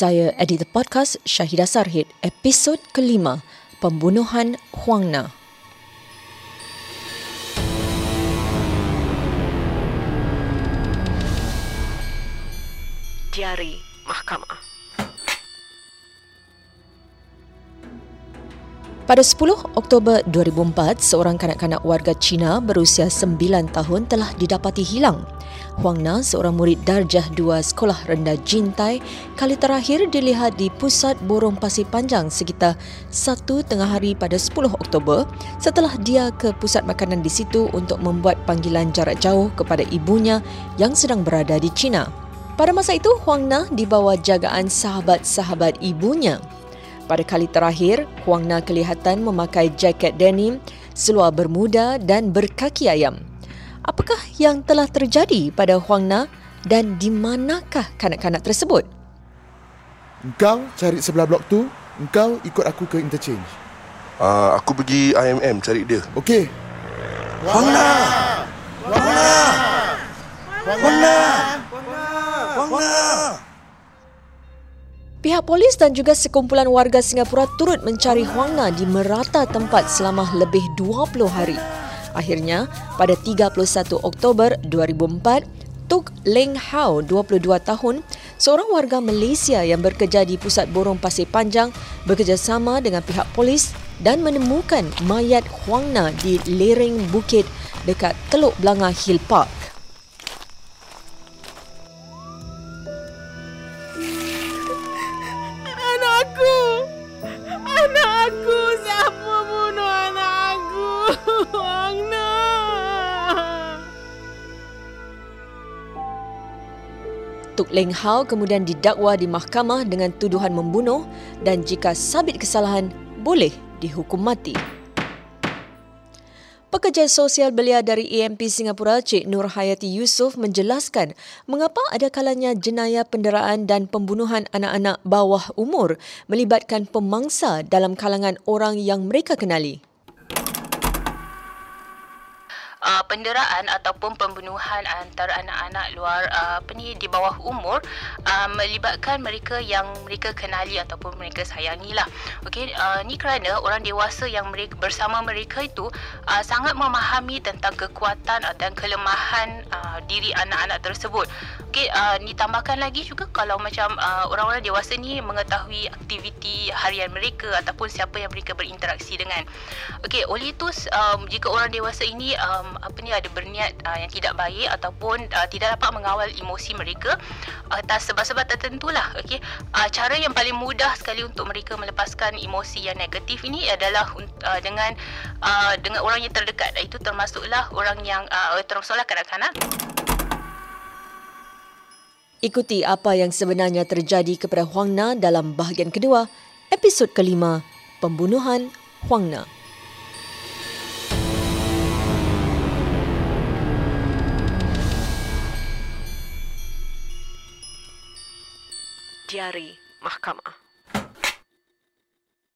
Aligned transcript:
Saya 0.00 0.32
editor 0.40 0.64
podcast 0.64 1.20
Syahidah 1.28 1.68
Sarhid, 1.68 2.08
episod 2.24 2.80
kelima, 2.96 3.44
Pembunuhan 3.84 4.56
Huang 4.72 5.12
Na. 5.12 5.28
Diari 13.28 13.76
Mahkamah 14.08 14.69
Pada 19.10 19.26
10 19.26 19.74
Oktober 19.74 20.22
2004, 20.30 21.02
seorang 21.02 21.34
kanak-kanak 21.34 21.82
warga 21.82 22.14
Cina 22.14 22.62
berusia 22.62 23.10
9 23.10 23.42
tahun 23.74 24.06
telah 24.06 24.30
didapati 24.38 24.86
hilang. 24.86 25.26
Huang 25.82 25.98
Na, 25.98 26.22
seorang 26.22 26.54
murid 26.54 26.78
darjah 26.86 27.26
2 27.34 27.58
sekolah 27.58 28.06
rendah 28.06 28.38
Jintai, 28.46 29.02
kali 29.34 29.58
terakhir 29.58 30.06
dilihat 30.14 30.54
di 30.54 30.70
pusat 30.70 31.18
borong 31.26 31.58
pasir 31.58 31.90
panjang 31.90 32.30
sekitar 32.30 32.78
1 33.10 33.66
tengah 33.66 33.90
hari 33.90 34.14
pada 34.14 34.38
10 34.38 34.70
Oktober 34.78 35.26
setelah 35.58 35.90
dia 36.06 36.30
ke 36.38 36.54
pusat 36.62 36.86
makanan 36.86 37.18
di 37.18 37.34
situ 37.34 37.66
untuk 37.74 37.98
membuat 37.98 38.38
panggilan 38.46 38.94
jarak 38.94 39.18
jauh 39.18 39.50
kepada 39.58 39.82
ibunya 39.90 40.38
yang 40.78 40.94
sedang 40.94 41.26
berada 41.26 41.58
di 41.58 41.66
China. 41.74 42.06
Pada 42.54 42.70
masa 42.70 42.94
itu, 42.94 43.10
Huang 43.26 43.50
Na 43.50 43.66
dibawa 43.74 44.14
jagaan 44.14 44.70
sahabat-sahabat 44.70 45.82
ibunya. 45.82 46.38
Pada 47.10 47.26
kali 47.26 47.50
terakhir, 47.50 48.06
Huang 48.22 48.46
Na 48.46 48.62
kelihatan 48.62 49.26
memakai 49.26 49.74
jaket 49.74 50.14
denim, 50.14 50.62
seluar 50.94 51.34
bermuda 51.34 51.98
dan 51.98 52.30
berkaki 52.30 52.86
ayam. 52.86 53.18
Apakah 53.82 54.22
yang 54.38 54.62
telah 54.62 54.86
terjadi 54.86 55.50
pada 55.50 55.82
Huang 55.82 56.06
Na 56.06 56.30
dan 56.62 57.02
di 57.02 57.10
manakah 57.10 57.90
kanak-kanak 57.98 58.46
tersebut? 58.46 58.86
Engkau 60.22 60.62
cari 60.78 61.02
sebelah 61.02 61.26
blok 61.26 61.42
tu, 61.50 61.66
engkau 61.98 62.38
ikut 62.46 62.62
aku 62.62 62.86
ke 62.86 63.02
interchange. 63.02 63.42
Uh, 64.22 64.54
aku 64.54 64.78
pergi 64.78 65.10
IMM 65.10 65.58
cari 65.66 65.82
dia. 65.82 66.06
Okey. 66.14 66.46
Huang 67.42 67.74
Na! 67.74 67.86
Huang 70.62 70.96
Na! 71.02 71.29
Pihak 75.20 75.44
polis 75.44 75.76
dan 75.76 75.92
juga 75.92 76.16
sekumpulan 76.16 76.64
warga 76.64 77.04
Singapura 77.04 77.44
turut 77.60 77.84
mencari 77.84 78.24
Huang 78.24 78.56
Na 78.56 78.72
di 78.72 78.88
merata 78.88 79.44
tempat 79.44 79.92
selama 79.92 80.24
lebih 80.32 80.64
20 80.80 81.28
hari. 81.28 81.60
Akhirnya, 82.16 82.72
pada 82.96 83.12
31 83.12 84.00
Oktober 84.00 84.56
2004, 84.64 85.44
Tuk 85.92 86.08
Leng 86.24 86.56
Hao, 86.56 87.04
22 87.04 87.36
tahun, 87.60 88.00
seorang 88.40 88.72
warga 88.72 89.04
Malaysia 89.04 89.60
yang 89.60 89.84
bekerja 89.84 90.24
di 90.24 90.40
Pusat 90.40 90.72
Borong 90.72 90.96
Pasir 90.96 91.28
Panjang 91.28 91.68
bekerjasama 92.08 92.80
dengan 92.80 93.04
pihak 93.04 93.28
polis 93.36 93.76
dan 94.00 94.24
menemukan 94.24 94.88
mayat 95.04 95.44
Huang 95.68 95.92
Na 95.92 96.16
di 96.24 96.40
lereng 96.48 96.96
bukit 97.12 97.44
dekat 97.84 98.16
Teluk 98.32 98.56
Belanga 98.56 98.88
Hill 98.88 99.20
Park. 99.28 99.60
Tuk 117.60 117.68
Leng 117.76 117.92
Hao 117.92 118.24
kemudian 118.24 118.64
didakwa 118.64 119.16
di 119.20 119.28
mahkamah 119.28 119.84
dengan 119.84 120.12
tuduhan 120.16 120.56
membunuh 120.56 121.04
dan 121.44 121.60
jika 121.60 121.92
sabit 121.92 122.40
kesalahan 122.40 122.88
boleh 123.20 123.52
dihukum 123.84 124.16
mati. 124.20 124.56
Pekerja 126.72 127.04
sosial 127.10 127.52
belia 127.52 127.84
dari 127.84 128.08
EMP 128.08 128.48
Singapura, 128.48 129.04
Cik 129.04 129.28
Nur 129.28 129.50
Hayati 129.50 129.92
Yusof 129.92 130.40
menjelaskan 130.40 131.18
mengapa 131.44 131.84
ada 131.92 132.08
kalanya 132.08 132.56
jenayah 132.56 133.04
penderaan 133.04 133.68
dan 133.68 133.90
pembunuhan 133.90 134.48
anak-anak 134.56 134.96
bawah 135.04 135.50
umur 135.58 136.00
melibatkan 136.32 136.88
pemangsa 136.88 137.60
dalam 137.66 137.92
kalangan 137.92 138.40
orang 138.48 138.80
yang 138.80 139.04
mereka 139.04 139.36
kenali 139.36 139.82
uh, 142.80 142.99
penderaan 143.10 143.66
ataupun 143.66 144.14
pembunuhan 144.14 144.86
antara 145.02 145.34
anak-anak 145.42 145.98
luar 145.98 146.22
uh, 146.30 146.62
apa 146.62 146.70
ni 146.78 146.94
di 146.94 147.10
bawah 147.10 147.34
umur 147.42 147.82
uh, 148.22 148.48
melibatkan 148.54 149.18
mereka 149.18 149.58
yang 149.58 149.90
mereka 150.06 150.30
kenali 150.30 150.78
ataupun 150.78 151.18
mereka 151.18 151.42
sayangi 151.42 151.90
lah. 151.90 152.06
Okey, 152.46 152.70
uh, 152.78 153.02
ni 153.02 153.18
kerana 153.18 153.58
orang 153.58 153.82
dewasa 153.82 154.30
yang 154.30 154.46
mereka 154.54 154.78
bersama 154.78 155.18
mereka 155.26 155.66
itu 155.66 155.90
uh, 156.30 156.42
sangat 156.46 156.78
memahami 156.78 157.42
tentang 157.42 157.74
kekuatan 157.74 158.46
dan 158.54 158.70
kelemahan 158.78 159.66
uh, 159.74 159.89
diri 160.10 160.34
anak-anak 160.34 160.82
tersebut. 160.82 161.30
Okey, 161.70 161.86
uh, 161.94 162.18
ditambahkan 162.18 162.82
lagi 162.82 163.06
juga 163.06 163.30
kalau 163.30 163.54
macam 163.62 163.94
uh, 163.94 164.26
orang-orang 164.26 164.58
dewasa 164.58 164.98
ni 164.98 165.22
mengetahui 165.22 165.86
aktiviti 165.86 166.66
harian 166.74 167.14
mereka 167.14 167.46
ataupun 167.62 167.86
siapa 167.86 168.18
yang 168.18 168.26
mereka 168.34 168.58
berinteraksi 168.58 169.14
dengan. 169.14 169.46
Okey, 170.02 170.26
oleh 170.26 170.50
itu 170.50 170.66
um, 170.90 171.30
jika 171.30 171.46
orang 171.46 171.70
dewasa 171.70 172.02
ini 172.02 172.34
um, 172.42 172.74
apa 172.82 172.98
ni 173.06 173.14
ada 173.14 173.30
berniat 173.30 173.78
uh, 173.86 174.02
yang 174.02 174.10
tidak 174.10 174.34
baik 174.34 174.66
ataupun 174.66 175.30
uh, 175.30 175.46
tidak 175.46 175.78
dapat 175.78 175.90
mengawal 175.94 176.26
emosi 176.26 176.74
mereka 176.74 177.14
atas 177.70 178.10
sebab-sebab 178.10 178.50
tertentulah. 178.50 179.14
Okey, 179.22 179.38
uh, 179.78 179.86
cara 179.94 180.18
yang 180.18 180.34
paling 180.34 180.58
mudah 180.58 180.90
sekali 180.98 181.22
untuk 181.22 181.46
mereka 181.46 181.78
melepaskan 181.78 182.34
emosi 182.34 182.90
yang 182.90 182.98
negatif 182.98 183.46
ini 183.46 183.70
adalah 183.70 184.10
uh, 184.18 184.58
dengan 184.58 184.90
uh, 185.38 185.78
dengan 185.78 186.02
orang 186.02 186.26
yang 186.26 186.34
terdekat. 186.34 186.74
Itu 186.82 186.98
termasuklah 186.98 187.70
orang 187.70 188.02
yang 188.02 188.26
uh, 188.26 188.58
termasuklah 188.66 189.06
kanak-kanak. 189.06 189.54
Ikuti 192.40 192.80
apa 192.80 193.12
yang 193.12 193.28
sebenarnya 193.28 193.84
terjadi 193.84 194.40
kepada 194.40 194.64
Huang 194.64 194.96
Na 194.96 195.12
dalam 195.12 195.52
bahagian 195.52 195.92
kedua, 195.92 196.24
episod 196.72 197.12
kelima, 197.12 197.60
Pembunuhan 198.00 198.72
Huang 199.04 199.28
Na. 199.28 199.44
Diari 209.28 209.76
Mahkamah 210.00 210.69